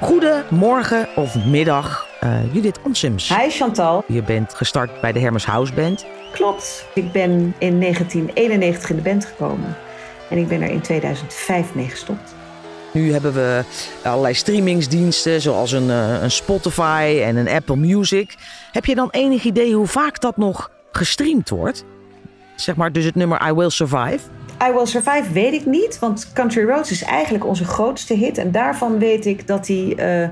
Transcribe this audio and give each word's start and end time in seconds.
Goedemorgen 0.00 1.08
of 1.16 1.44
middag, 1.44 2.06
uh, 2.24 2.54
Judith 2.54 2.78
Onsims. 2.82 3.28
Hi 3.28 3.50
Chantal. 3.50 4.04
Je 4.06 4.22
bent 4.22 4.54
gestart 4.54 5.00
bij 5.00 5.12
de 5.12 5.20
Hermes 5.20 5.44
House 5.44 5.72
Band. 5.72 6.06
Klopt. 6.32 6.86
Ik 6.94 7.12
ben 7.12 7.54
in 7.58 7.80
1991 7.80 8.90
in 8.90 8.96
de 8.96 9.02
band 9.02 9.24
gekomen. 9.24 9.76
En 10.30 10.38
ik 10.38 10.48
ben 10.48 10.62
er 10.62 10.70
in 10.70 10.80
2005 10.80 11.74
mee 11.74 11.88
gestopt. 11.88 12.34
Nu 12.92 13.12
hebben 13.12 13.32
we 13.32 13.64
allerlei 14.02 14.34
streamingsdiensten, 14.34 15.40
zoals 15.40 15.72
een, 15.72 15.88
uh, 15.88 16.22
een 16.22 16.30
Spotify 16.30 17.20
en 17.24 17.36
een 17.36 17.48
Apple 17.48 17.76
Music. 17.76 18.34
Heb 18.72 18.84
je 18.84 18.94
dan 18.94 19.08
enig 19.10 19.44
idee 19.44 19.74
hoe 19.74 19.86
vaak 19.86 20.20
dat 20.20 20.36
nog 20.36 20.70
gestreamd 20.92 21.48
wordt? 21.48 21.84
Zeg 22.56 22.76
maar 22.76 22.92
dus 22.92 23.04
het 23.04 23.14
nummer 23.14 23.48
I 23.48 23.52
Will 23.52 23.70
Survive. 23.70 24.18
I 24.68 24.72
Will 24.72 24.86
Survive 24.86 25.32
weet 25.32 25.52
ik 25.52 25.66
niet, 25.66 25.98
want 25.98 26.32
Country 26.32 26.64
Roads 26.64 26.90
is 26.90 27.02
eigenlijk 27.02 27.46
onze 27.46 27.64
grootste 27.64 28.14
hit. 28.14 28.38
En 28.38 28.50
daarvan 28.50 28.98
weet 28.98 29.26
ik 29.26 29.46
dat 29.46 29.66
die 29.66 29.96
uh, 29.96 30.28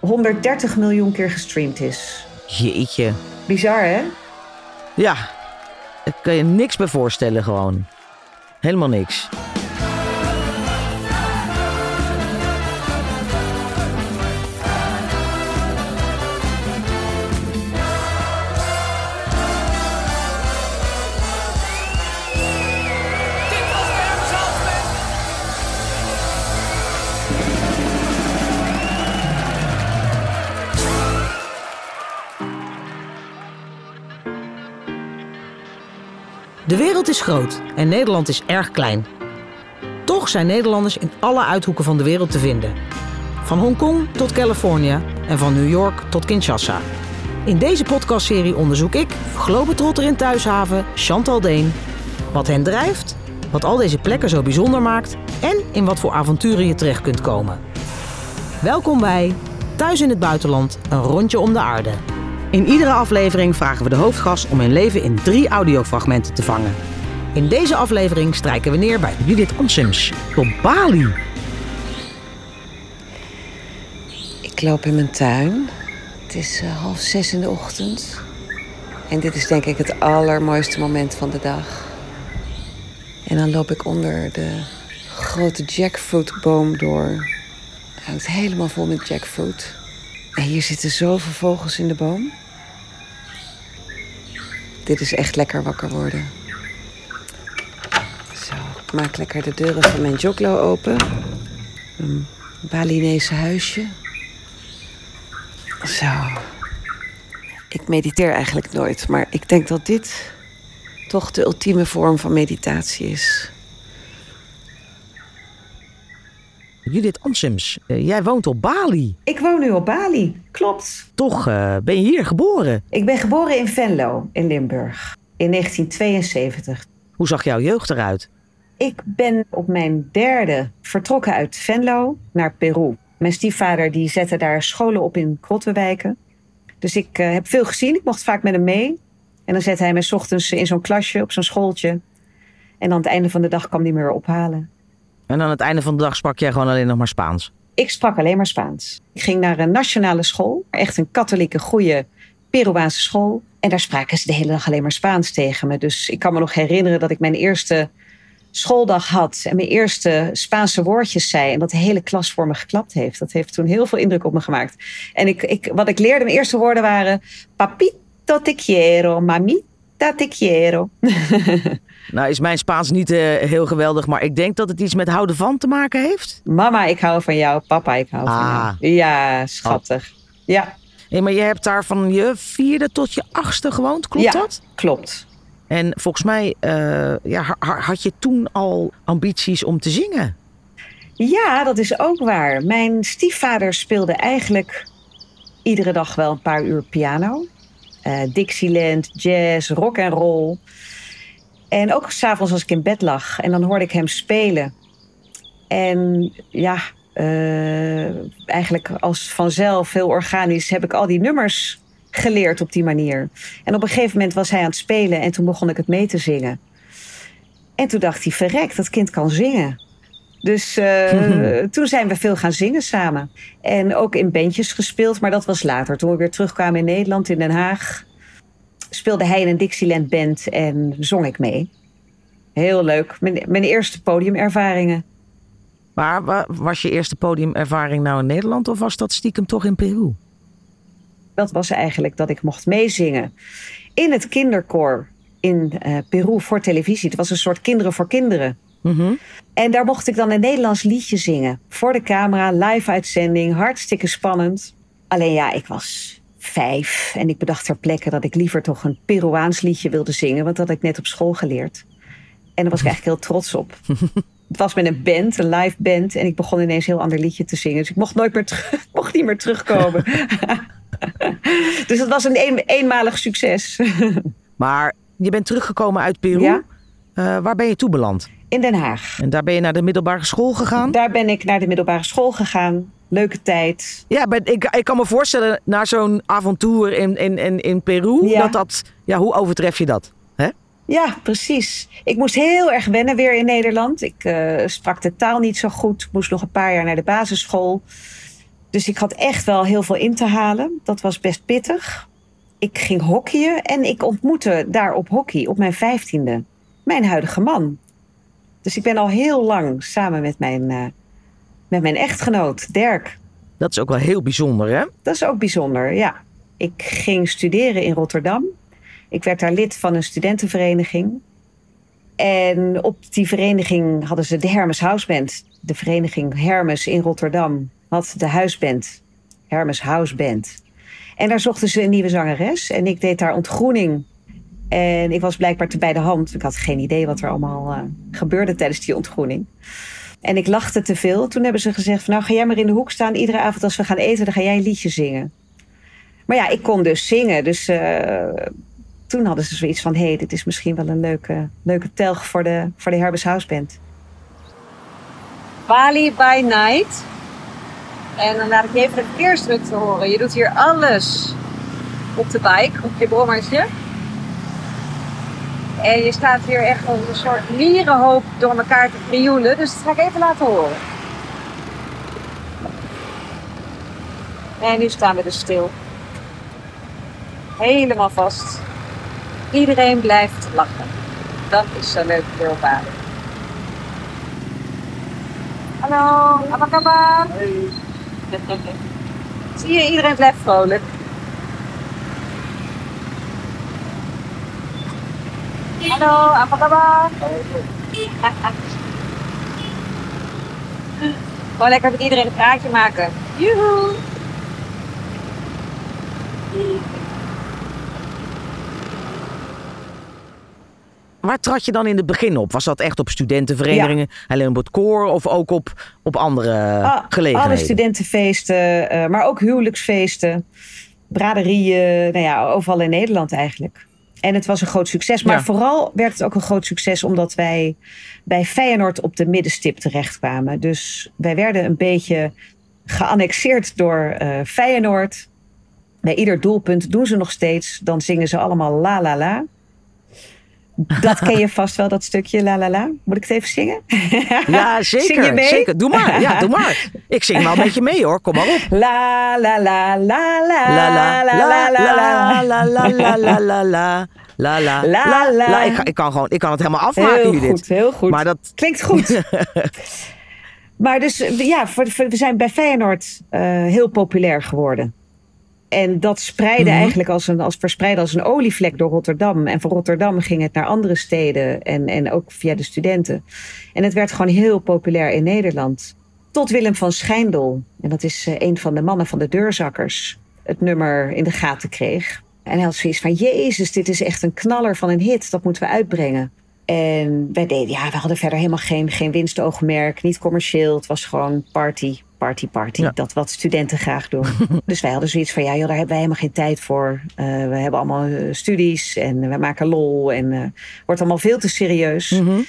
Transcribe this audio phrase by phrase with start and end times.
[0.00, 2.26] 130 miljoen keer gestreamd is.
[2.46, 3.12] Jeetje.
[3.46, 4.02] Bizar, hè?
[4.94, 5.14] Ja,
[6.04, 7.84] daar kan je niks bij voorstellen gewoon.
[8.60, 9.28] Helemaal niks.
[36.66, 39.06] De wereld is groot en Nederland is erg klein.
[40.04, 42.72] Toch zijn Nederlanders in alle uithoeken van de wereld te vinden.
[43.42, 46.80] Van Hongkong tot Californië en van New York tot Kinshasa.
[47.44, 51.72] In deze podcastserie onderzoek ik, globetrotter in Thuishaven, Chantal Deen,
[52.32, 53.16] wat hen drijft,
[53.50, 57.20] wat al deze plekken zo bijzonder maakt en in wat voor avonturen je terecht kunt
[57.20, 57.60] komen.
[58.62, 59.34] Welkom bij
[59.76, 62.15] Thuis in het Buitenland, een rondje om de aarde.
[62.56, 66.74] In iedere aflevering vragen we de hoofdgast om hun leven in drie audiofragmenten te vangen.
[67.34, 71.14] In deze aflevering strijken we neer bij Judith Onsims op Bali.
[74.40, 75.68] Ik loop in mijn tuin.
[76.22, 78.20] Het is uh, half zes in de ochtend.
[79.08, 81.86] En dit is denk ik het allermooiste moment van de dag.
[83.26, 84.62] En dan loop ik onder de
[85.14, 87.28] grote jackfruitboom door.
[88.00, 89.74] Hij is helemaal vol met jackfruit.
[90.34, 92.32] En hier zitten zoveel vogels in de boom.
[94.86, 96.30] Dit is echt lekker wakker worden.
[98.34, 98.54] Zo,
[98.84, 100.96] ik maak lekker de deuren van mijn joglo open.
[101.96, 102.26] Een
[102.60, 103.86] Balinese huisje.
[105.84, 106.06] Zo.
[107.68, 110.32] Ik mediteer eigenlijk nooit, maar ik denk dat dit
[111.08, 113.50] toch de ultieme vorm van meditatie is.
[116.90, 119.16] Judith Ansims, uh, jij woont op Bali.
[119.24, 121.10] Ik woon nu op Bali, klopt.
[121.14, 122.82] Toch uh, ben je hier geboren?
[122.90, 126.86] Ik ben geboren in Venlo, in Limburg, in 1972.
[127.12, 128.30] Hoe zag jouw jeugd eruit?
[128.76, 132.96] Ik ben op mijn derde vertrokken uit Venlo naar Peru.
[133.16, 136.16] Mijn stiefvader die zette daar scholen op in Krottenwijken.
[136.78, 137.94] Dus ik uh, heb veel gezien.
[137.94, 139.00] Ik mocht vaak met hem mee.
[139.44, 142.00] En dan zette hij me s ochtends in zo'n klasje op zo'n schooltje.
[142.78, 144.70] En aan het einde van de dag kwam hij me weer ophalen.
[145.26, 147.52] En aan het einde van de dag sprak jij gewoon alleen nog maar Spaans?
[147.74, 149.00] Ik sprak alleen maar Spaans.
[149.12, 152.06] Ik ging naar een nationale school, echt een katholieke, goede
[152.50, 153.42] Peruaanse school.
[153.60, 155.78] En daar spraken ze de hele dag alleen maar Spaans tegen me.
[155.78, 157.88] Dus ik kan me nog herinneren dat ik mijn eerste
[158.50, 161.52] schooldag had en mijn eerste Spaanse woordjes zei.
[161.52, 163.18] En dat de hele klas voor me geklapt heeft.
[163.18, 164.74] Dat heeft toen heel veel indruk op me gemaakt.
[165.12, 167.22] En ik, ik, wat ik leerde, mijn eerste woorden waren:
[167.56, 170.88] Papito te quiero, mamita te quiero.
[172.16, 175.08] Nou is mijn Spaans niet uh, heel geweldig, maar ik denk dat het iets met
[175.08, 176.40] houden van te maken heeft.
[176.44, 177.62] Mama, ik hou van jou.
[177.66, 178.68] Papa, ik hou ah.
[178.68, 178.94] van jou.
[178.94, 180.12] Ja, schattig.
[180.12, 180.18] Oh.
[180.44, 180.76] Ja.
[181.08, 184.62] Hey, maar je hebt daar van je vierde tot je achtste gewoond, klopt ja, dat?
[184.74, 185.26] klopt.
[185.66, 190.36] En volgens mij uh, ja, had je toen al ambities om te zingen.
[191.14, 192.64] Ja, dat is ook waar.
[192.64, 194.86] Mijn stiefvader speelde eigenlijk
[195.62, 197.46] iedere dag wel een paar uur piano.
[198.06, 200.56] Uh, Dixieland, jazz, rock en roll.
[201.68, 204.74] En ook s'avonds als ik in bed lag en dan hoorde ik hem spelen.
[205.68, 206.78] En ja,
[207.14, 208.06] uh,
[208.46, 213.28] eigenlijk als vanzelf, heel organisch, heb ik al die nummers geleerd op die manier.
[213.64, 215.88] En op een gegeven moment was hij aan het spelen en toen begon ik het
[215.88, 216.60] mee te zingen.
[217.74, 219.82] En toen dacht hij, verrek, dat kind kan zingen.
[220.40, 223.30] Dus uh, toen zijn we veel gaan zingen samen.
[223.60, 225.96] En ook in bandjes gespeeld, maar dat was later.
[225.96, 228.04] Toen we weer terugkwamen in Nederland, in Den Haag
[228.96, 231.70] speelde hij in een Dixieland band en zong ik mee.
[232.52, 233.16] Heel leuk.
[233.20, 235.04] Mijn, mijn eerste podiumervaringen.
[235.94, 240.12] Maar was je eerste podiumervaring nou in Nederland of was dat stiekem toch in Peru?
[241.34, 243.32] Dat was eigenlijk dat ik mocht meezingen
[243.94, 245.08] in het kinderkoor
[245.40, 247.08] in uh, Peru voor televisie.
[247.08, 248.58] Het was een soort kinderen voor kinderen.
[248.80, 249.18] Mm
[249.54, 251.60] En daar mocht ik dan een Nederlands liedje zingen.
[251.68, 254.74] Voor de camera, live uitzending, hartstikke spannend.
[255.08, 257.14] Alleen ja, ik was vijf.
[257.18, 260.44] En ik bedacht ter plekke dat ik liever toch een Peruaans liedje wilde zingen.
[260.44, 261.84] Want dat had ik net op school geleerd.
[262.54, 263.78] En daar was ik eigenlijk heel trots op.
[264.48, 266.14] Het was met een band, een live band.
[266.14, 267.78] En ik begon ineens een heel ander liedje te zingen.
[267.78, 270.04] Dus ik mocht nooit meer terug, mocht niet meer terugkomen.
[271.86, 273.80] dus dat was een, een eenmalig succes.
[274.56, 276.40] Maar je bent teruggekomen uit Peru.
[276.40, 276.62] Ja.
[277.14, 278.28] Eh, waar ben je toe beland?
[278.48, 279.18] In Den Haag.
[279.20, 280.90] En daar ben je naar de middelbare school gegaan?
[280.90, 282.92] Daar ben ik naar de middelbare school gegaan.
[283.08, 284.04] Leuke tijd.
[284.08, 288.26] Ja, ben- ik, ik kan me voorstellen, na zo'n avontuur in, in, in, in Peru,
[288.28, 288.40] Ja.
[288.40, 290.12] dat dat, ja, hoe overtref je dat?
[290.36, 290.48] Hè?
[290.84, 291.88] Ja, precies.
[292.04, 294.02] Ik moest heel erg wennen weer in Nederland.
[294.02, 296.02] Ik eh, sprak de taal niet zo goed.
[296.02, 297.82] Ik moest nog een paar jaar naar de basisschool.
[298.70, 300.80] Dus ik had echt wel heel veel in te halen.
[300.84, 302.08] Dat was best pittig.
[302.58, 306.42] Ik ging hockeyen en ik ontmoette daar op hockey op mijn vijftiende
[306.82, 307.78] mijn huidige man.
[308.62, 310.84] Dus ik ben al heel lang samen met mijn, eh,
[311.68, 313.18] met mijn echtgenoot Dirk.
[313.56, 314.84] Dat is ook wel heel bijzonder, hè?
[315.02, 316.16] Dat is ook bijzonder, ja.
[316.56, 318.44] Ik ging studeren in Rotterdam.
[319.08, 321.20] Ik werd daar lid van een studentenvereniging.
[322.16, 325.44] En op die vereniging hadden ze de Hermes Houseband.
[325.60, 329.02] De vereniging Hermes in Rotterdam had de huisband.
[329.46, 330.62] Hermes Houseband.
[331.16, 332.70] En daar zochten ze een nieuwe zangeres.
[332.70, 334.04] En ik deed daar ontgroening.
[334.68, 336.34] En ik was blijkbaar te bij de hand.
[336.34, 337.80] Ik had geen idee wat er allemaal eh,
[338.10, 339.46] gebeurde tijdens die ontgroening.
[340.26, 341.28] En ik lachte te veel.
[341.28, 343.14] Toen hebben ze gezegd: van, Nou, ga jij maar in de hoek staan.
[343.14, 345.32] Iedere avond als we gaan eten, dan ga jij een liedje zingen.
[346.24, 347.44] Maar ja, ik kon dus zingen.
[347.44, 348.28] Dus eh,
[349.06, 352.26] toen hadden ze zoiets van: hé, hey, dit is misschien wel een leuke, leuke telg
[352.26, 353.66] voor de, voor de Herbes House.
[355.66, 357.04] Bali by Night.
[358.16, 360.10] En dan laat ik je even de verkeersdrukte horen.
[360.10, 361.34] Je doet hier alles
[362.14, 363.66] op de bike, op je brommertje.
[365.82, 369.56] En je staat hier echt als een soort mierenhoop door elkaar te krioelen.
[369.56, 370.76] Dus dat ga ik even laten horen.
[374.60, 375.70] En nu staan we dus stil.
[377.58, 378.60] Helemaal vast.
[379.50, 380.86] Iedereen blijft lachen.
[381.48, 382.82] Dat is zo leuk voor elkaar.
[385.80, 387.26] Hallo, apa kabar?
[389.58, 390.82] Zie je, iedereen blijft vrolijk.
[395.98, 397.10] Hallo, apa kabar?
[401.52, 403.08] Gewoon lekker met iedereen een praatje maken.
[403.36, 403.94] Joehoe!
[411.20, 412.52] Waar trad je dan in het begin op?
[412.52, 415.72] Was dat echt op studentenverenigingen, alleen op het koor of ook op,
[416.02, 417.50] op andere Ah, gelegenheden?
[417.50, 420.46] Alle studentenfeesten, eh, maar ook huwelijksfeesten,
[421.08, 423.86] braderieën, nou ja, overal in Nederland eigenlijk.
[424.26, 425.22] En het was een groot succes.
[425.22, 425.42] Maar Ja.
[425.42, 427.76] vooral werd het ook een groot succes omdat wij
[428.24, 430.60] bij Feyenoord op de middenstip terechtkwamen.
[430.60, 432.32] Dus wij werden een beetje
[432.84, 435.28] geannexeerd door eh, Feyenoord.
[436.00, 437.78] Bij ieder doelpunt doen ze nog steeds.
[437.78, 439.44] Dan zingen ze allemaal la la la.
[441.00, 442.90] Dat ken je vast wel, dat stukje la la la.
[443.04, 443.80] Moet ik het even zingen?
[444.46, 445.34] Ja, Zing je zeker.
[445.34, 445.48] mee?
[445.48, 445.76] zeker.
[445.78, 446.20] Doe maar.
[446.20, 446.90] Ja, doe maar.
[447.08, 448.20] Ik zing wel een beetje mee hoor.
[448.20, 448.60] Kom maar op.
[448.70, 452.42] La la la la la La la la la la la.
[452.42, 454.06] la la la la la la
[454.36, 455.48] la la La, la.
[455.48, 455.62] la.
[455.62, 457.50] Ik, ga- ik kan gewoon, ik kan het helemaal afmaken Heel Judith.
[457.50, 458.10] goed, heel goed.
[458.10, 459.22] Maar dat, Klinkt goed.
[460.76, 464.94] maar dus eh, ja, voor, voor- we zijn bij Feyenoord eh, heel populair geworden.
[465.68, 466.78] En dat spreidde Mhm.
[466.78, 469.46] eigenlijk als een, als verspreidde als een olievlek door Rotterdam.
[469.46, 473.24] En van Rotterdam ging het naar andere steden en, en ook via de studenten.
[473.72, 475.96] En het werd gewoon heel populair in Nederland.
[476.30, 480.18] Tot Willem van Schijndel, en dat is eh, een van de mannen van de deurzakkers,
[480.42, 482.22] het nummer in de gaten kreeg.
[482.42, 485.44] En hij had zoiets van, jezus, dit is echt een knaller van een hit, dat
[485.44, 486.32] moeten we uitbrengen.
[486.64, 490.76] En wij deden, ja, we hadden verder helemaal geen, geen winstoogmerk, niet commercieel.
[490.76, 492.82] Het was gewoon party, party, party.
[492.82, 492.90] Ja.
[492.94, 494.26] Dat wat studenten graag doen.
[494.64, 497.00] dus wij hadden zoiets van, ja, joh, daar hebben wij helemaal geen tijd voor.
[497.14, 500.42] Eh, we hebben allemaal eh, studies en we maken lol en eh
[500.86, 502.10] wordt allemaal veel te serieus.
[502.10, 502.40] Mhm.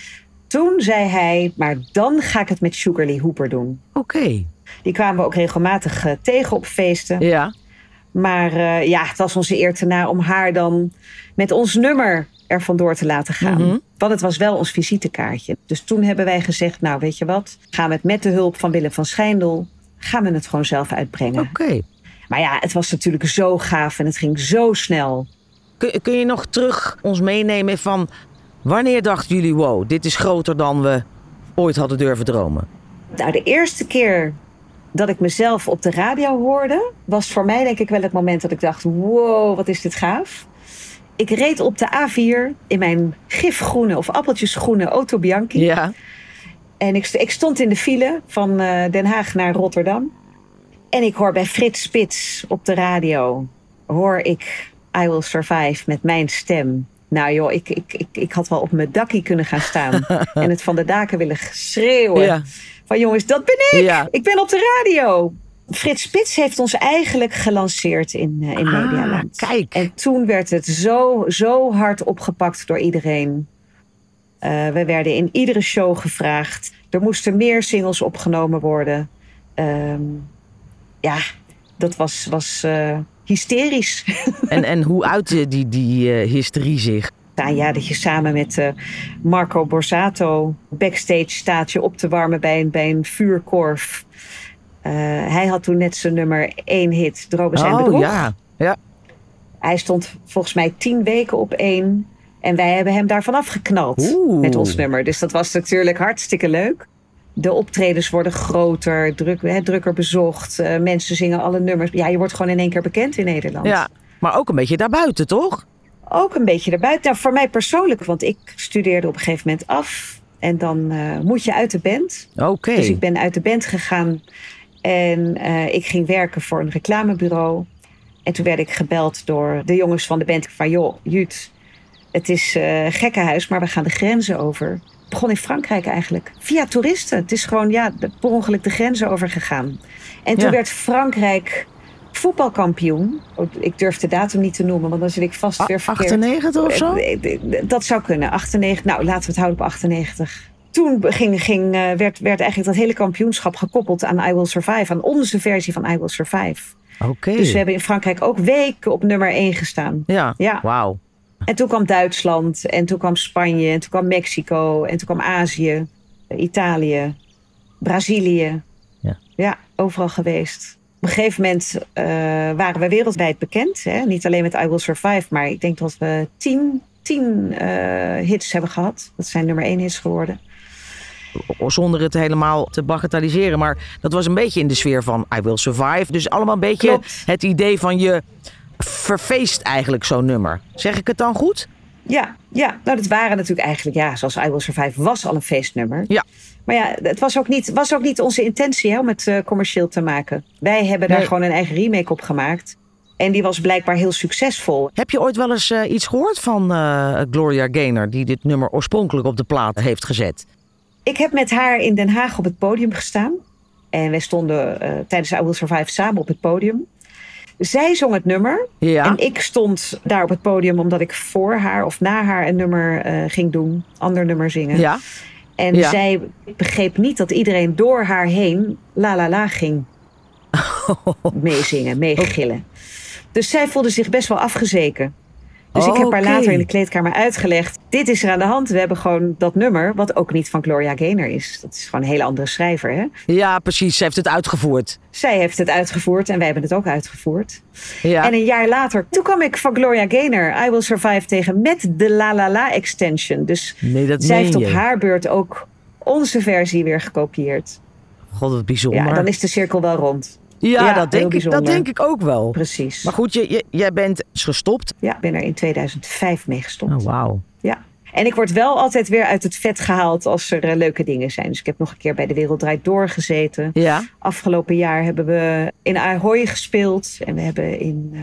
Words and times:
Toen 0.47 0.73
zei 0.77 1.07
hij, 1.07 1.53
maar 1.55 1.77
dan 1.91 2.21
ga 2.21 2.41
ik 2.41 2.49
het 2.49 2.61
met 2.61 2.75
Sugar 2.75 3.05
Lee 3.05 3.21
Hooper 3.21 3.49
doen. 3.49 3.81
Oké. 3.93 4.45
Die 4.83 4.93
kwamen 4.93 5.17
we 5.17 5.25
ook 5.25 5.35
regelmatig 5.35 6.05
tegen 6.21 6.55
op 6.55 6.65
feesten. 6.65 7.19
Ja. 7.19 7.53
Maar 8.11 8.83
ja, 8.85 9.05
het 9.05 9.17
was 9.17 9.35
onze 9.35 9.57
eer 9.57 9.73
te 9.73 9.85
na 9.85 10.09
om 10.09 10.19
haar 10.19 10.53
dan 10.53 10.91
met 11.35 11.51
ons 11.51 11.75
nummer 11.75 12.27
er 12.47 12.61
vandoor 12.61 12.95
te 12.95 13.05
laten 13.05 13.33
gaan. 13.33 13.61
Mhm. 13.61 13.77
Want 13.97 14.11
het 14.11 14.21
was 14.21 14.37
wel 14.37 14.55
ons 14.55 14.71
visitekaartje. 14.71 15.57
Dus 15.65 15.81
toen 15.81 16.03
hebben 16.03 16.25
wij 16.25 16.41
gezegd, 16.41 16.81
nou 16.81 16.99
weet 16.99 17.17
je 17.17 17.25
wat, 17.25 17.57
gaan 17.69 17.89
we 17.89 17.95
het 17.95 18.03
met 18.03 18.23
de 18.23 18.29
hulp 18.29 18.59
van 18.59 18.71
Willem 18.71 18.91
van 18.91 19.05
Schijndel, 19.05 19.67
gaan 19.97 20.23
we 20.23 20.31
het 20.31 20.47
gewoon 20.47 20.65
zelf 20.65 20.93
uitbrengen. 20.93 21.41
Oké. 21.41 21.81
Maar 22.27 22.39
ja, 22.39 22.57
het 22.59 22.73
was 22.73 22.91
natuurlijk 22.91 23.25
zo 23.25 23.57
gaaf 23.57 23.99
en 23.99 24.05
het 24.05 24.17
ging 24.17 24.39
zo 24.39 24.73
snel. 24.73 25.27
Kun, 25.77 26.01
kun 26.01 26.13
je 26.13 26.25
nog 26.25 26.45
terug 26.45 26.97
ons 27.01 27.21
meenemen 27.21 27.77
van 27.77 28.09
wanneer 28.61 29.01
dachten 29.01 29.35
jullie, 29.35 29.55
wow, 29.55 29.89
dit 29.89 30.05
is 30.05 30.15
groter 30.15 30.57
dan 30.57 30.81
we 30.81 31.03
ooit 31.55 31.75
hadden 31.75 31.97
durven 31.97 32.25
dromen? 32.25 32.67
Nou, 33.15 33.31
de 33.31 33.43
eerste 33.43 33.87
keer 33.87 34.33
dat 34.91 35.09
ik 35.09 35.19
mezelf 35.19 35.67
op 35.67 35.81
de 35.81 35.91
radio 35.91 36.37
hoorde, 36.37 36.91
was 37.05 37.31
voor 37.31 37.45
mij 37.45 37.63
denk 37.63 37.79
ik 37.79 37.89
wel 37.89 38.01
het 38.01 38.11
moment 38.11 38.41
dat 38.41 38.51
ik 38.51 38.59
dacht: 38.59 38.83
wow, 38.83 39.55
wat 39.55 39.67
is 39.67 39.81
dit 39.81 39.95
gaaf. 39.95 40.47
Ik 41.17 41.29
reed 41.29 41.59
op 41.59 41.77
de 41.77 41.87
A4 41.87 42.55
in 42.67 42.79
mijn 42.79 43.15
gifgroene 43.27 43.97
of 43.97 44.09
appeltjesgroene 44.09 44.85
Auto 44.85 45.19
Bianchi. 45.19 45.59
Ja. 45.63 45.93
En 46.77 46.95
ik, 46.95 47.05
st- 47.05 47.15
ik 47.15 47.31
stond 47.31 47.59
in 47.59 47.69
de 47.69 47.75
file 47.75 48.21
van 48.27 48.59
eh, 48.59 48.91
Den 48.91 49.05
Haag 49.05 49.33
naar 49.33 49.53
Rotterdam. 49.53 50.11
En 50.89 51.03
ik 51.03 51.15
hoor 51.15 51.31
bij 51.31 51.45
Frits 51.45 51.81
Spits 51.81 52.45
op 52.47 52.65
de 52.65 52.73
radio, 52.73 53.47
hoor 53.85 54.17
ik 54.17 54.71
I 54.97 55.07
Will 55.07 55.21
Survive 55.21 55.83
met 55.85 56.03
mijn 56.03 56.29
stem. 56.29 56.87
Nou 57.07 57.33
joh, 57.33 57.51
ik, 57.51 57.69
ik, 57.69 57.93
ik, 57.93 58.07
ik 58.11 58.31
had 58.31 58.47
wel 58.47 58.59
op 58.59 58.71
mijn 58.71 58.91
dakkie 58.91 59.23
kunnen 59.23 59.45
gaan 59.45 59.61
staan. 59.61 60.05
en 60.33 60.49
het 60.49 60.61
van 60.63 60.75
de 60.75 60.85
daken 60.85 61.17
willen 61.17 61.37
schreeuwen. 61.51 62.23
Ja. 62.23 62.41
Van 62.85 62.99
jongens, 62.99 63.25
dat 63.25 63.45
ben 63.45 63.79
ik! 63.79 63.85
Ja. 63.85 64.07
Ik 64.11 64.23
ben 64.23 64.39
op 64.39 64.49
de 64.49 64.81
radio! 64.83 65.33
Frits 65.69 66.01
Spits 66.01 66.35
heeft 66.35 66.59
ons 66.59 66.73
eigenlijk 66.73 67.33
gelanceerd 67.33 68.13
in, 68.13 68.37
eh, 68.41 68.49
in 68.49 68.67
Ah, 68.67 68.83
Medialand. 68.91 69.35
kijk. 69.37 69.73
En 69.73 69.93
toen 69.93 70.25
werd 70.25 70.49
het 70.49 70.65
zo, 70.65 71.23
zo 71.27 71.73
hard 71.73 72.03
opgepakt 72.03 72.67
door 72.67 72.79
iedereen. 72.79 73.47
Eh, 74.39 74.67
we 74.69 74.85
werden 74.85 75.15
in 75.15 75.29
iedere 75.31 75.61
show 75.61 75.97
gevraagd. 75.97 76.73
Er 76.89 77.01
moesten 77.01 77.37
meer 77.37 77.63
singles 77.63 78.01
opgenomen 78.01 78.59
worden. 78.59 79.09
Ehm, 79.53 80.01
ja, 81.01 81.17
dat 81.77 81.95
was, 81.95 82.27
was 82.29 82.63
eh, 82.63 82.97
hysterisch. 83.23 84.05
En, 84.47 84.63
en 84.63 84.83
hoe 84.83 85.05
uitte 85.05 85.47
die, 85.47 85.69
die 85.69 86.09
hysterie 86.11 86.79
zich? 86.79 87.11
Nou 87.35 87.55
ja, 87.55 87.71
dat 87.71 87.87
je 87.87 87.93
samen 87.93 88.33
met 88.33 88.73
Marco 89.23 89.65
Borsato 89.65 90.55
backstage 90.69 91.29
staat 91.29 91.71
je 91.71 91.81
op 91.81 91.97
te 91.97 92.07
warmen 92.07 92.39
bij 92.39 92.59
een, 92.59 92.69
bij 92.69 92.89
een 92.89 93.05
vuurkorf. 93.05 94.05
Eh, 94.87 94.93
hij 95.33 95.45
had 95.47 95.63
toen 95.63 95.77
net 95.77 95.95
zijn 95.95 96.13
nummer 96.13 96.51
één 96.63 96.91
hit, 96.91 97.29
Dromen 97.29 97.57
zijn 97.57 97.73
oh 97.73 97.83
bedrog. 97.83 98.01
ja. 98.01 98.33
ja. 98.57 98.75
Hij 99.59 99.77
stond 99.77 100.15
volgens 100.25 100.53
mij 100.53 100.73
tien 100.77 101.03
weken 101.03 101.37
op 101.37 101.53
één. 101.53 102.07
En 102.41 102.55
wij 102.55 102.75
hebben 102.75 102.93
hem 102.93 103.07
daarvan 103.07 103.33
afgeknald 103.33 104.13
Oeh. 104.15 104.39
met 104.39 104.55
ons 104.55 104.75
nummer. 104.75 105.03
Dus 105.03 105.19
dat 105.19 105.31
was 105.31 105.53
natuurlijk 105.53 105.97
hartstikke 105.97 106.49
leuk. 106.49 106.87
De 107.33 107.53
optredens 107.53 108.09
worden 108.09 108.31
groter, 108.31 109.15
druk, 109.15 109.41
hè, 109.41 109.63
drukker 109.63 109.93
bezocht. 109.93 110.59
Eh, 110.59 110.77
mensen 110.79 111.15
zingen 111.15 111.41
alle 111.41 111.59
nummers. 111.59 111.91
Ja, 111.91 112.07
je 112.07 112.17
wordt 112.17 112.33
gewoon 112.33 112.51
in 112.51 112.59
één 112.59 112.69
keer 112.69 112.81
bekend 112.81 113.17
in 113.17 113.25
Nederland. 113.25 113.65
ja. 113.65 113.87
Maar 114.19 114.37
ook 114.37 114.49
een 114.49 114.55
beetje 114.55 114.77
daarbuiten, 114.77 115.27
toch? 115.27 115.65
Ook 116.09 116.35
een 116.35 116.45
beetje 116.45 116.71
erbuiten. 116.71 117.03
Nou, 117.03 117.17
voor 117.17 117.33
mij 117.33 117.49
persoonlijk, 117.49 118.05
want 118.05 118.23
ik 118.23 118.37
studeerde 118.55 119.07
op 119.07 119.13
een 119.13 119.19
gegeven 119.19 119.49
moment 119.49 119.67
af. 119.67 120.21
En 120.39 120.57
dan 120.57 120.91
eh, 120.91 121.19
moet 121.19 121.43
je 121.43 121.53
uit 121.53 121.71
de 121.71 121.79
band. 121.79 122.29
Oké. 122.35 122.75
Dus 122.75 122.89
ik 122.89 122.99
ben 122.99 123.17
uit 123.17 123.33
de 123.33 123.41
band 123.41 123.65
gegaan. 123.65 124.21
En 124.87 125.37
eh, 125.37 125.73
ik 125.73 125.85
ging 125.85 126.07
werken 126.07 126.41
voor 126.41 126.59
een 126.59 126.69
reclamebureau. 126.69 127.65
En 128.23 128.33
toen 128.33 128.45
werd 128.45 128.59
ik 128.59 128.69
gebeld 128.71 129.25
door 129.25 129.61
de 129.65 129.75
jongens 129.75 130.05
van 130.07 130.19
de 130.19 130.25
band. 130.25 130.47
Van 130.55 130.69
joh, 130.69 130.95
Jut, 131.03 131.51
het 132.11 132.29
is 132.29 132.55
eh 132.55 132.85
gekkenhuis, 132.89 133.47
maar 133.47 133.59
we 133.59 133.67
gaan 133.67 133.83
de 133.83 133.89
grenzen 133.89 134.39
over. 134.39 134.69
Het 134.69 135.09
begon 135.09 135.29
in 135.29 135.37
Frankrijk 135.37 135.85
eigenlijk. 135.85 136.31
Via 136.39 136.65
toeristen. 136.65 137.17
Het 137.17 137.31
is 137.31 137.45
gewoon 137.45 137.69
ja, 137.69 137.91
per 137.99 138.11
ongeluk 138.29 138.63
de 138.63 138.69
grenzen 138.69 139.09
over 139.09 139.29
gegaan. 139.29 139.79
En 140.23 140.35
toen 140.35 140.45
Ja. 140.45 140.51
werd 140.51 140.69
Frankrijk 140.69 141.65
voetbalkampioen. 142.11 143.21
Ik 143.59 143.77
durf 143.77 143.97
de 143.97 144.07
datum 144.07 144.41
niet 144.41 144.53
te 144.53 144.63
noemen, 144.63 144.89
want 144.89 145.01
dan 145.01 145.09
zit 145.09 145.23
ik 145.23 145.33
vast 145.33 145.65
weer 145.65 145.79
verkeerd. 145.79 146.11
98 146.11 146.61
of 146.63 146.75
zo? 146.75 146.93
Eh, 146.95 147.61
Dat 147.63 147.83
zou 147.83 148.01
kunnen. 148.01 148.31
98. 148.31 148.85
Nou, 148.85 149.03
laten 149.03 149.21
we 149.21 149.27
het 149.27 149.35
houden 149.35 149.59
op 149.59 149.65
98. 149.65 150.49
Toen 150.77 151.03
ging, 151.13 151.43
ging, 151.43 151.73
eh, 151.73 151.81
werd, 151.81 152.19
werd 152.19 152.39
eigenlijk 152.39 152.63
dat 152.65 152.75
hele 152.75 152.93
kampioenschap 152.93 153.55
gekoppeld 153.55 154.03
aan 154.03 154.29
I 154.29 154.33
Will 154.33 154.45
Survive. 154.45 154.93
Aan 154.93 155.01
onze 155.01 155.39
versie 155.39 155.73
van 155.73 155.85
I 155.85 155.97
Will 155.97 156.07
Survive. 156.07 156.61
Oké. 156.99 157.31
Dus 157.31 157.51
we 157.51 157.57
hebben 157.57 157.73
in 157.73 157.79
Frankrijk 157.79 158.21
ook 158.21 158.37
weken 158.37 158.91
op 158.91 159.03
nummer 159.03 159.31
1 159.33 159.53
gestaan. 159.53 160.03
Ja. 160.05 160.33
Ja. 160.37 160.59
Wauw. 160.63 160.99
En 161.45 161.55
toen 161.55 161.67
kwam 161.67 161.85
Duitsland. 161.85 162.65
En 162.65 162.85
toen 162.85 162.97
kwam 162.97 163.15
Spanje. 163.15 163.71
En 163.71 163.79
toen 163.79 163.89
kwam 163.89 164.07
Mexico. 164.07 164.83
En 164.83 164.97
toen 164.97 165.07
kwam 165.07 165.21
Azië. 165.21 165.87
Italië. 166.37 167.15
Brazilië. 167.79 168.61
Ja. 168.99 169.17
Ja, 169.35 169.57
overal 169.75 170.09
geweest. 170.09 170.77
Op 170.97 171.03
een 171.03 171.09
gegeven 171.09 171.41
moment 171.41 171.77
eh, 171.93 172.05
waren 172.55 172.79
we 172.79 172.89
wereldwijd 172.89 173.37
bekend. 173.37 173.83
Hè? 173.83 174.05
Niet 174.05 174.25
alleen 174.25 174.43
met 174.43 174.53
I 174.53 174.67
Will 174.67 174.77
Survive, 174.77 175.27
maar 175.29 175.47
ik 175.47 175.61
denk 175.61 175.77
dat 175.77 175.97
we 175.97 176.27
tien, 176.37 176.81
tien 177.01 177.53
eh, 177.53 178.25
hits 178.27 178.51
hebben 178.51 178.69
gehad. 178.69 179.11
Dat 179.15 179.25
zijn 179.25 179.45
nummer 179.45 179.63
één 179.63 179.79
hits 179.79 179.99
geworden. 179.99 180.39
Zonder 181.67 182.01
het 182.01 182.13
helemaal 182.13 182.65
te 182.65 182.83
bagatelliseren. 182.83 183.59
Maar 183.59 183.77
dat 184.01 184.13
was 184.13 184.25
een 184.25 184.33
beetje 184.33 184.59
in 184.59 184.67
de 184.67 184.73
sfeer 184.75 185.03
van 185.03 185.25
I 185.37 185.41
Will 185.41 185.57
Survive. 185.57 186.11
Dus 186.11 186.29
allemaal 186.29 186.53
een 186.53 186.59
beetje 186.59 186.87
Klopt. 186.87 187.23
het 187.25 187.43
idee 187.43 187.79
van 187.79 187.99
je 187.99 188.21
verfeest 188.77 189.61
eigenlijk 189.61 190.03
zo'n 190.03 190.25
nummer. 190.25 190.59
Zeg 190.75 190.97
ik 190.97 191.07
het 191.07 191.17
dan 191.17 191.35
goed? 191.35 191.67
Ja, 192.03 192.35
ja, 192.49 192.79
nou 192.83 192.97
dat 192.97 193.07
waren 193.07 193.37
natuurlijk 193.37 193.67
eigenlijk, 193.67 193.97
ja, 193.97 194.15
zoals 194.15 194.35
I 194.35 194.49
Will 194.49 194.59
Survive 194.59 195.03
was 195.03 195.25
al 195.25 195.35
een 195.35 195.41
feestnummer. 195.41 196.05
Ja. 196.07 196.23
Maar 196.63 196.75
ja, 196.75 196.95
het 197.01 197.19
was 197.19 197.37
ook 197.37 197.47
niet, 197.47 197.71
was 197.73 197.93
ook 197.93 198.01
niet 198.01 198.21
onze 198.21 198.43
intentie 198.43 198.91
hè, 198.91 198.99
om 198.99 199.07
het 199.07 199.27
eh, 199.27 199.37
commercieel 199.45 199.87
te 199.87 200.01
maken. 200.01 200.45
Wij 200.59 200.85
hebben 200.85 201.07
daar 201.07 201.17
Nee. 201.17 201.27
gewoon 201.27 201.43
een 201.43 201.51
eigen 201.51 201.75
remake 201.75 202.11
op 202.11 202.21
gemaakt. 202.21 202.77
En 203.17 203.31
die 203.31 203.43
was 203.43 203.59
blijkbaar 203.61 203.95
heel 203.95 204.11
succesvol. 204.11 204.89
Heb 204.93 205.09
je 205.09 205.21
ooit 205.21 205.35
wel 205.35 205.51
eens 205.51 205.71
eh, 205.71 205.91
iets 205.91 206.07
gehoord 206.07 206.39
van 206.39 206.71
eh, 206.71 207.21
Gloria 207.31 207.67
Gaynor... 207.71 208.09
die 208.09 208.25
dit 208.25 208.43
nummer 208.43 208.69
oorspronkelijk 208.69 209.27
op 209.27 209.37
de 209.37 209.43
plaat 209.43 209.79
heeft 209.79 210.05
gezet? 210.05 210.45
Ik 211.07 211.17
heb 211.17 211.31
met 211.31 211.49
haar 211.49 211.77
in 211.79 211.95
Den 211.95 212.09
Haag 212.09 212.37
op 212.37 212.43
het 212.43 212.57
podium 212.57 212.91
gestaan. 212.93 213.33
En 213.89 214.09
wij 214.09 214.19
stonden 214.19 214.81
eh, 214.81 214.91
tijdens 215.07 215.31
I 215.31 215.41
Will 215.41 215.53
Survive 215.53 215.91
samen 215.91 216.21
op 216.21 216.27
het 216.27 216.39
podium. 216.39 216.85
Zij 217.57 217.95
zong 217.95 218.13
het 218.13 218.25
nummer. 218.25 218.67
Ja. 218.79 219.05
En 219.05 219.17
ik 219.17 219.41
stond 219.41 219.99
daar 220.03 220.23
op 220.23 220.29
het 220.29 220.41
podium 220.41 220.79
omdat 220.79 221.01
ik 221.01 221.13
voor 221.13 221.55
haar 221.55 221.85
of 221.85 221.99
na 221.99 222.23
haar 222.23 222.47
een 222.47 222.55
nummer 222.55 223.01
eh, 223.01 223.23
ging 223.27 223.51
doen. 223.51 223.83
Ander 223.97 224.25
nummer 224.25 224.51
zingen. 224.51 224.79
Ja. 224.79 224.99
En 225.55 225.75
Ja. 225.75 225.89
zij 225.89 226.21
begreep 226.57 226.97
niet 226.97 227.17
dat 227.17 227.31
iedereen 227.31 227.75
door 227.75 228.03
haar 228.03 228.25
heen 228.25 228.77
la 228.93 229.15
la 229.15 229.29
la 229.29 229.47
ging 229.47 229.83
meezingen, 231.41 231.97
meegillen. 231.97 232.65
Dus 233.31 233.49
zij 233.49 233.67
voelde 233.67 233.89
zich 233.89 234.09
best 234.09 234.27
wel 234.27 234.39
afgezeken. 234.39 235.13
Dus 235.77 235.87
ik 235.87 235.97
heb 235.97 236.11
haar 236.11 236.23
later 236.23 236.51
in 236.51 236.57
de 236.57 236.65
kleedkamer 236.65 237.13
uitgelegd. 237.13 237.79
Dit 237.89 238.07
is 238.07 238.23
er 238.23 238.31
aan 238.31 238.39
de 238.39 238.45
hand. 238.45 238.69
We 238.69 238.79
hebben 238.79 238.97
gewoon 238.97 239.35
dat 239.37 239.55
nummer, 239.55 239.93
wat 239.95 240.15
ook 240.15 240.33
niet 240.33 240.49
van 240.49 240.63
Gloria 240.63 240.95
Gaynor 240.95 241.27
is. 241.27 241.59
Dat 241.61 241.73
is 241.73 241.85
gewoon 241.85 242.01
een 242.01 242.11
hele 242.11 242.23
andere 242.23 242.47
schrijver. 242.47 242.91
Hè? 242.91 243.05
ja, 243.25 243.59
precies. 243.59 243.97
Ze 243.97 244.03
heeft 244.03 244.15
het 244.15 244.27
uitgevoerd. 244.27 244.99
Zij 245.09 245.37
heeft 245.37 245.57
het 245.57 245.69
uitgevoerd 245.69 246.29
en 246.29 246.37
wij 246.37 246.45
hebben 246.45 246.63
het 246.63 246.73
ook 246.73 246.87
uitgevoerd. 246.87 247.61
Ja. 248.01 248.25
En 248.25 248.33
een 248.33 248.43
jaar 248.43 248.67
later, 248.67 249.05
toen 249.09 249.23
kwam 249.23 249.41
ik 249.41 249.57
van 249.57 249.75
Gloria 249.75 250.05
Gaynor, 250.07 250.65
I 250.65 250.69
Will 250.69 250.81
Survive 250.81 251.25
tegen 251.25 251.61
met 251.61 251.87
de 251.89 252.11
La 252.11 252.35
La 252.35 252.49
La 252.49 252.71
extension. 252.71 253.45
Dus 253.45 253.75
nee, 253.79 254.07
dat 254.07 254.23
zij 254.23 254.37
heeft 254.37 254.55
op 254.55 254.61
je. 254.61 254.67
haar 254.67 254.97
beurt 254.97 255.27
ook 255.27 255.67
onze 255.97 256.41
versie 256.41 256.83
weer 256.83 257.01
gekopieerd. 257.01 257.79
God, 258.31 258.51
wat 258.51 258.65
bijzonder. 258.65 259.05
Ja, 259.05 259.13
dan 259.13 259.27
is 259.27 259.39
de 259.39 259.47
cirkel 259.47 259.81
wel 259.81 259.95
rond. 259.95 260.39
Ja, 260.59 260.85
Ja, 260.85 260.93
dat, 260.93 261.11
denk 261.11 261.33
ik, 261.33 261.49
dat 261.51 261.65
denk 261.65 261.87
ik 261.87 261.99
ook 261.99 262.21
wel. 262.21 262.49
Precies. 262.49 263.03
Maar 263.03 263.13
goed, 263.13 263.33
je, 263.33 263.49
je- 263.49 263.63
jij 263.69 263.93
bent 263.93 264.23
gestopt. 264.33 264.93
Ja, 264.99 265.15
ik 265.15 265.21
ben 265.21 265.33
er 265.35 265.41
in 265.41 265.53
2005 265.53 266.47
mee 266.47 266.61
gestopt. 266.61 266.91
Oh, 266.91 267.01
wauw. 267.03 267.41
Ja. 267.61 267.85
En 268.13 268.25
ik 268.25 268.35
word 268.35 268.51
wel 268.51 268.79
altijd 268.79 269.07
weer 269.07 269.23
uit 269.23 269.43
het 269.43 269.55
vet 269.55 269.79
gehaald 269.79 270.25
als 270.25 270.51
er 270.51 270.63
eh, 270.63 270.75
leuke 270.75 271.03
dingen 271.03 271.31
zijn. 271.31 271.47
Dus 271.47 271.59
ik 271.59 271.65
heb 271.65 271.77
nog 271.77 271.91
een 271.91 271.97
keer 271.97 272.13
bij 272.13 272.27
De 272.27 272.33
Wereld 272.33 272.59
Draait 272.59 272.83
Door 272.85 273.09
gezeten. 273.09 273.69
Ja. 273.73 274.03
Afgelopen 274.19 274.75
jaar 274.75 275.03
hebben 275.03 275.25
we 275.25 275.71
in 275.81 275.97
Ahoy 275.97 276.45
gespeeld. 276.45 277.17
En 277.25 277.35
we 277.35 277.41
hebben 277.41 277.79
in 277.79 278.15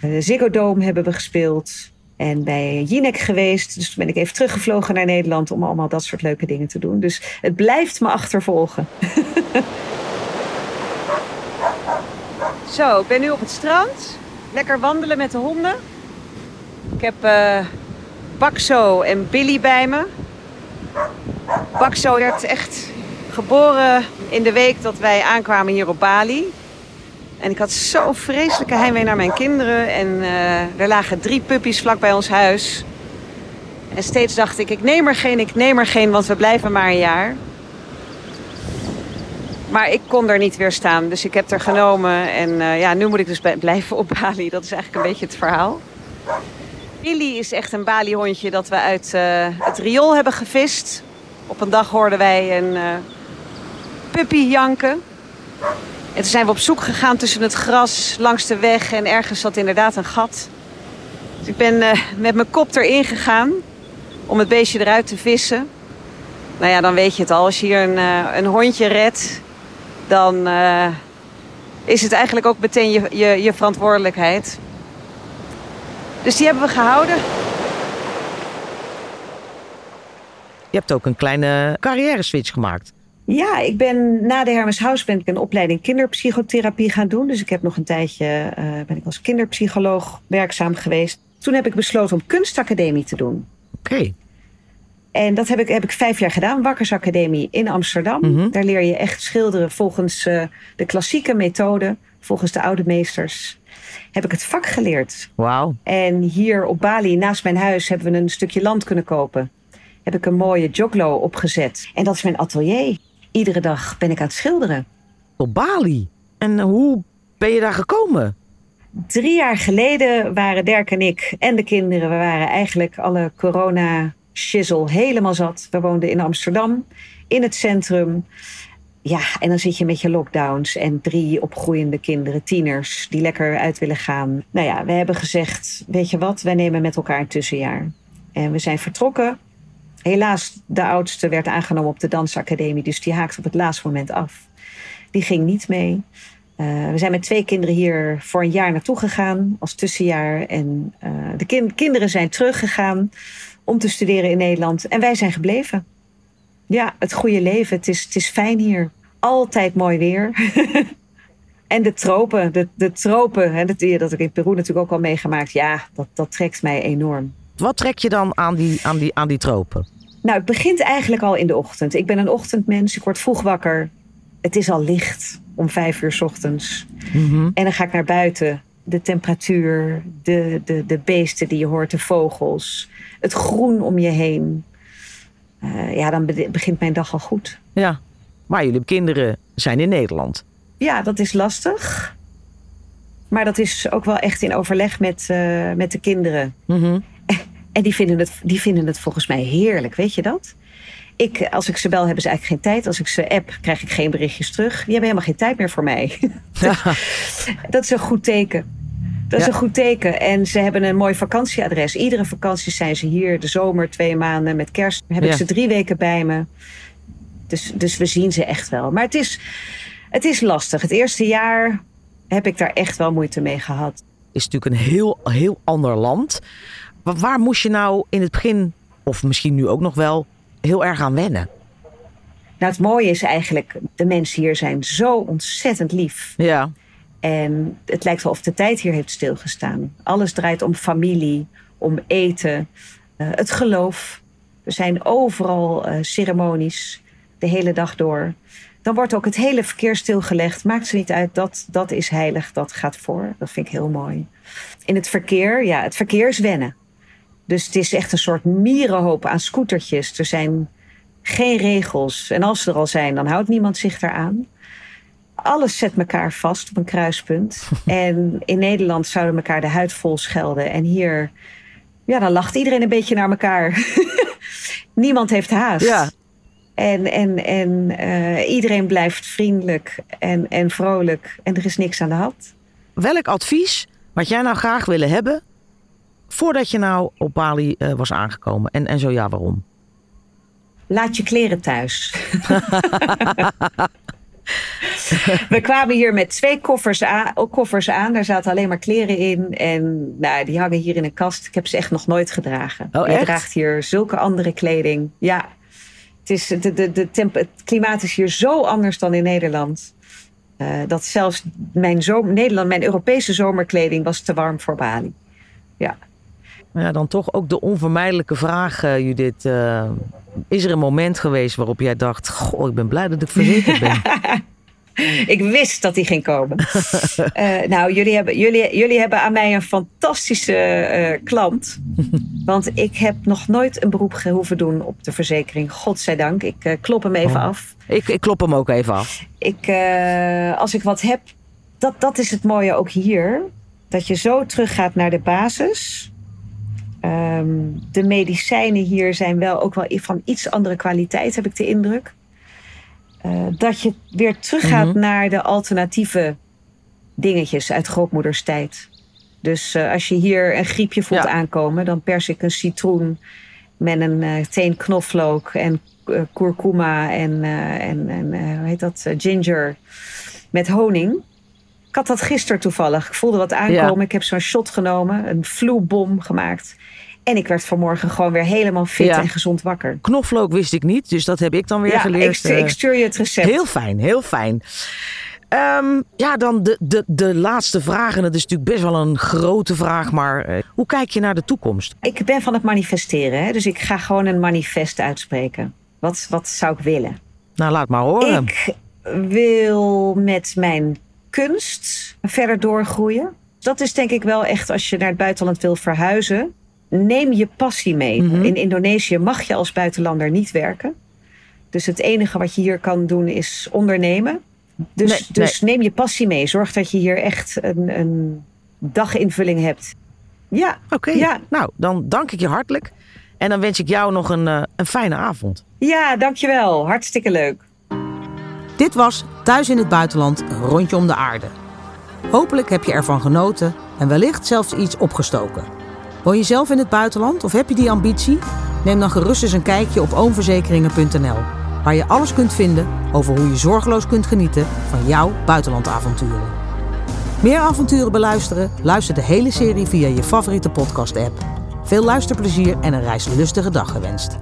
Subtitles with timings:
[0.00, 1.70] de Ziggo Dome hebben we gespeeld.
[2.16, 3.74] En bij Jinek geweest.
[3.74, 6.78] Dus toen ben ik even teruggevlogen naar Nederland om allemaal dat soort leuke dingen te
[6.78, 7.00] doen.
[7.00, 8.86] Dus het blijft me achtervolgen.
[12.78, 14.18] Zo, ik ben nu op het strand.
[14.52, 15.74] Lekker wandelen met de honden.
[16.94, 17.58] Ik heb eh
[18.38, 20.06] Bakso en Billy bij me.
[21.78, 22.90] Bakso werd echt
[23.30, 26.52] geboren in de week dat wij aankwamen hier op Bali.
[27.38, 29.88] En ik had zo'n vreselijke heimwee naar mijn kinderen.
[29.88, 32.84] En eh, er lagen drie puppies vlak bij ons huis.
[33.94, 36.72] En steeds dacht ik, ik neem er geen, ik neem er geen, want we blijven
[36.72, 37.36] maar een jaar.
[39.70, 42.32] Maar ik kon er niet weer staan, dus ik heb er genomen.
[42.32, 44.48] En eh, ja, nu moet ik dus blijven op Bali.
[44.48, 45.80] Dat is eigenlijk een beetje het verhaal.
[47.00, 51.02] Billy is echt een Bali-hondje dat we uit eh, het riool hebben gevist.
[51.46, 52.82] Op een dag hoorden wij een eh,
[54.10, 55.02] puppy janken.
[56.14, 58.92] En toen zijn we op zoek gegaan tussen het gras, langs de weg.
[58.92, 60.48] En ergens zat inderdaad een gat.
[61.38, 63.52] Dus ik ben met mijn kop erin gegaan
[64.26, 65.68] om het beestje eruit te vissen.
[66.58, 67.44] Nou ja, dan weet je het al.
[67.44, 67.96] Als je hier een,
[68.36, 69.40] een hondje redt,
[70.08, 70.86] dan eh,
[71.84, 74.58] is het eigenlijk ook meteen je, je, je verantwoordelijkheid.
[76.22, 77.16] Dus die hebben we gehouden.
[80.78, 82.92] hebt ook een kleine carrière switch gemaakt.
[83.24, 87.26] Ja, ik ben na de Hermes House ben ik een opleiding kinderpsychotherapie gaan doen.
[87.26, 91.20] Dus ik heb nog een tijdje uh, ben ik als kinderpsycholoog werkzaam geweest.
[91.38, 93.46] Toen heb ik besloten om kunstacademie te doen.
[93.78, 94.12] Oké.
[95.18, 98.20] En dat heb ik, heb ik vijf jaar gedaan, Wakkersacademie in Amsterdam.
[98.20, 98.50] Mhm.
[98.50, 100.42] Daar leer je echt schilderen volgens uh,
[100.76, 103.60] de klassieke methode, volgens de oude meesters.
[104.12, 105.30] Heb ik het vak geleerd.
[105.34, 105.74] Wauw.
[105.82, 109.50] En hier op Bali, naast mijn huis, hebben we een stukje land kunnen kopen.
[110.02, 111.90] Heb ik een mooie joglo opgezet.
[111.94, 112.96] En dat is mijn atelier.
[113.30, 114.86] Iedere dag ben ik aan het schilderen.
[115.36, 116.08] Op Bali?
[116.38, 117.02] En hoe
[117.38, 118.36] ben je daar gekomen?
[119.06, 124.16] Drie jaar geleden waren Dirk en ik en de kinderen, we waren eigenlijk alle corona
[124.38, 125.66] shizzle helemaal zat.
[125.70, 126.84] We woonden in Amsterdam,
[127.28, 128.26] in het centrum.
[129.02, 133.58] Ja, en dan zit je met je lockdowns en drie opgroeiende kinderen, tieners, die lekker
[133.58, 134.44] uit willen gaan.
[134.50, 137.90] Nou ja, we hebben gezegd, weet je wat, wij nemen met elkaar een tussenjaar.
[138.32, 139.38] En we zijn vertrokken.
[140.02, 144.10] Helaas, de oudste werd aangenomen op de dansacademie, dus die haakte op het laatste moment
[144.10, 144.48] af.
[145.10, 146.02] Die ging niet mee.
[146.56, 150.42] Uh, we zijn met twee kinderen hier voor een jaar naartoe gegaan als tussenjaar.
[150.42, 153.10] En uh, de kind kinderen zijn teruggegaan
[153.68, 154.88] om te studeren in Nederland.
[154.88, 155.84] En wij zijn gebleven.
[156.66, 157.76] Ja, het goede leven.
[157.76, 158.90] Het is, het is fijn hier.
[159.18, 160.50] Altijd mooi weer.
[161.66, 164.92] en de tropen, de, de tropen, hè, dat, dat heb ik in Peru natuurlijk ook
[164.92, 165.52] al meegemaakt.
[165.52, 167.32] Ja, dat, dat trekt mij enorm.
[167.56, 169.86] Wat trek je dan aan die, aan, die, aan die tropen?
[170.22, 171.94] Nou, het begint eigenlijk al in de ochtend.
[171.94, 173.90] Ik ben een ochtendmens, ik word vroeg wakker.
[174.40, 176.86] Het is al licht om vijf uur s ochtends.
[177.12, 177.50] Mm -hmm.
[177.54, 178.62] En dan ga ik naar buiten.
[178.84, 182.88] De temperatuur, de, de, de beesten die je hoort, de vogels,
[183.20, 184.64] het groen om je heen.
[185.64, 187.58] Uh, ja, dan begint mijn dag al goed.
[187.72, 188.00] Ja,
[188.46, 190.44] maar jullie kinderen zijn in Nederland.
[190.76, 192.16] Ja, dat is lastig.
[193.28, 196.54] Maar dat is ook wel echt in overleg met, uh, met de kinderen.
[196.64, 197.04] Mm -hmm.
[197.72, 200.54] En die vinden, het, die vinden het volgens mij heerlijk, weet je dat?
[201.16, 202.86] Ik, als ik ze bel, hebben ze eigenlijk geen tijd.
[202.86, 204.72] Als ik ze app, krijg ik geen berichtjes terug.
[204.72, 206.18] Die hebben helemaal geen tijd meer voor mij.
[207.70, 208.77] Dat is een goed teken.
[209.28, 209.52] Dat is Ja.
[209.52, 210.20] een goed teken.
[210.20, 211.96] En ze hebben een mooi vakantieadres.
[211.96, 213.40] Iedere vakantie zijn ze hier.
[213.40, 214.56] De zomer twee maanden.
[214.56, 216.44] Met kerst heb ik ze drie weken bij me.
[217.46, 218.90] Dus, dus we zien ze echt wel.
[218.90, 219.40] Maar het is,
[220.10, 220.82] het is lastig.
[220.82, 221.82] Het eerste jaar
[222.28, 224.02] heb ik daar echt wel moeite mee gehad.
[224.32, 226.40] is natuurlijk een heel, heel ander land.
[227.02, 228.72] Wa- Waar moest je nou in het begin,
[229.04, 230.26] of misschien nu ook nog wel,
[230.60, 231.48] heel erg aan wennen?
[232.58, 236.34] Nou, het mooie is eigenlijk, de mensen hier zijn zo ontzettend lief.
[236.36, 236.70] Ja,
[237.20, 239.94] En het lijkt wel of de tijd hier heeft stilgestaan.
[240.02, 241.46] Alles draait om familie,
[241.78, 242.68] om eten,
[243.16, 244.22] eh, het geloof.
[244.64, 247.02] Er zijn overal eh, ceremonies
[247.38, 248.34] de hele dag door.
[248.82, 250.64] Dan wordt ook het hele verkeer stilgelegd.
[250.64, 253.34] Maakt ze niet uit, dat, dat is heilig, dat gaat voor.
[253.38, 254.26] Dat vind ik heel mooi.
[254.84, 256.76] In het verkeer, ja, het verkeer is wennen.
[257.46, 260.18] Dus het is echt een soort mierenhoop aan scootertjes.
[260.18, 260.68] Er zijn
[261.22, 262.30] geen regels.
[262.30, 264.46] En als ze er al zijn, dan houdt niemand zich daaraan.
[265.42, 267.68] Alles zet elkaar vast op een kruispunt.
[267.86, 270.70] en in Nederland zouden elkaar de huid vol schelden.
[270.70, 271.30] En hier,
[272.04, 273.86] ja, dan lacht iedereen een beetje naar elkaar.
[274.94, 275.86] niemand heeft haast.
[275.86, 276.10] ja.
[276.74, 281.38] En, en, en eh, iedereen blijft vriendelijk en, en vrolijk.
[281.42, 282.54] En er is niks aan de hand.
[282.94, 285.42] Welk advies wat jij nou graag willen hebben
[286.28, 288.70] voordat je nou op Bali eh, was aangekomen?
[288.70, 289.64] En, en zo ja, waarom?
[290.86, 292.14] Laat je kleren thuis.
[295.48, 298.12] We kwamen hier met twee koffers aan, koffers aan.
[298.12, 299.54] Daar zaten alleen maar kleren in.
[299.54, 301.46] En nou, die hangen hier in een kast.
[301.46, 302.88] Ik heb ze echt nog nooit gedragen.
[302.92, 305.10] Oh, Je draagt hier zulke andere kleding.
[305.18, 305.48] Ja,
[306.20, 309.94] het, is, de, de, de temp, het klimaat is hier zo anders dan in Nederland.
[310.56, 315.12] Eh, dat zelfs mijn, zomer, Nederland, mijn Europese zomerkleding was te warm voor Bali.
[315.76, 315.98] Ja.
[316.78, 319.44] Ja, dan toch ook de onvermijdelijke vraag, eh, Judith.
[319.44, 319.84] eh,
[320.48, 323.80] is er een moment geweest waarop jij dacht: Goh, ik ben blij dat ik verzekerd
[323.80, 324.00] ben?
[325.26, 326.56] Ik wist dat die ging komen.
[327.32, 331.78] Eh, nou, jullie hebben, jullie, jullie hebben aan mij een fantastische klant.
[332.44, 335.72] Want ik heb nog nooit een beroep ge- hoeven doen op de verzekering.
[335.72, 336.42] Godzijdank.
[336.42, 337.42] Ik klop hem even Oh.
[337.46, 337.74] af.
[337.86, 339.24] ik, ik klop hem ook even af.
[339.38, 339.68] Ik,
[340.58, 341.20] als ik wat heb,
[341.78, 343.40] dat, dat is het mooie ook hier.
[343.88, 346.10] Dat je zo teruggaat naar de basis.
[347.00, 347.48] Ehm,
[347.92, 352.14] de medicijnen hier zijn wel ook wel van iets andere kwaliteit, heb ik de indruk.
[353.20, 354.98] Eh, dat je weer teruggaat Mhm.
[354.98, 356.36] naar de alternatieve
[357.14, 358.88] dingetjes uit grootmoeders tijd.
[359.40, 361.28] Dus eh, als je hier een griepje voelt Ja.
[361.28, 363.18] aankomen, dan pers ik een citroen
[363.76, 365.80] met een eh teen knoflook en
[366.32, 367.44] kurkuma en,
[367.80, 369.76] en, en hoe heet dat, ginger
[370.50, 371.22] met honing.
[371.98, 373.06] Ik had dat gisteren toevallig.
[373.06, 373.96] Ik voelde wat aankomen.
[373.96, 374.00] Ja.
[374.04, 376.76] Ik heb zo'n shot genomen, een flu-bom gemaakt.
[377.22, 379.20] En ik werd vanmorgen gewoon weer helemaal fit Ja.
[379.20, 379.98] en gezond wakker.
[380.00, 382.24] Knoflook wist ik niet, dus dat heb ik dan weer Ja, geleerd.
[382.24, 382.58] ik, stuur, eh.
[382.58, 383.46] ik stuur je het recept.
[383.48, 384.62] Heel fijn, heel fijn.
[385.48, 388.16] Ehm, ja, dan de, de, de laatste vraag.
[388.16, 390.12] En dat is natuurlijk best wel een grote vraag.
[390.12, 391.94] Maar eh, hoe kijk je naar de toekomst?
[392.00, 393.52] Ik ben van het manifesteren, hè?
[393.52, 395.74] dus ik ga gewoon een manifest uitspreken.
[395.98, 397.18] Wat, wat zou ik willen?
[397.54, 398.46] Nou, laat maar horen.
[398.46, 398.74] Ik
[399.28, 400.96] wil met mijn
[401.30, 403.32] kunst verder doorgroeien.
[403.58, 406.52] Dat is denk ik wel echt als je naar het buitenland wil verhuizen.
[406.88, 408.22] Neem je passie mee.
[408.22, 408.44] Mhm.
[408.44, 410.94] In Indonesië mag je als buitenlander niet werken.
[411.70, 414.40] Dus het enige wat je hier kan doen is ondernemen.
[414.92, 416.46] Dus, Nee, dus neem je passie mee.
[416.46, 418.44] Zorg dat je hier echt een, een
[418.78, 419.94] daginvulling hebt.
[420.48, 421.40] Ja, Oké, Ja.
[421.50, 422.92] nou, dan dank ik je hartelijk.
[423.38, 425.64] En dan wens ik jou nog een, eh, een fijne avond.
[425.78, 426.86] ja, dankjewel.
[426.86, 427.62] Hartstikke leuk.
[428.78, 431.46] Dit was Thuis in het Buitenland, een rondje om de aarde.
[432.30, 435.64] Hopelijk heb je ervan genoten en wellicht zelfs iets opgestoken.
[436.22, 438.38] Woon je zelf in het buitenland of heb je die ambitie?
[438.84, 441.36] Neem dan gerust eens een kijkje op oomverzekeringen.nl,
[441.84, 446.48] waar je alles kunt vinden over hoe je zorgeloos kunt genieten van jouw buitenlandavonturen.
[447.40, 448.70] Meer avonturen beluisteren?
[448.82, 451.44] Luister de hele serie via je favoriete podcast-app.
[451.84, 454.38] Veel luisterplezier en een reislustige dag gewenst.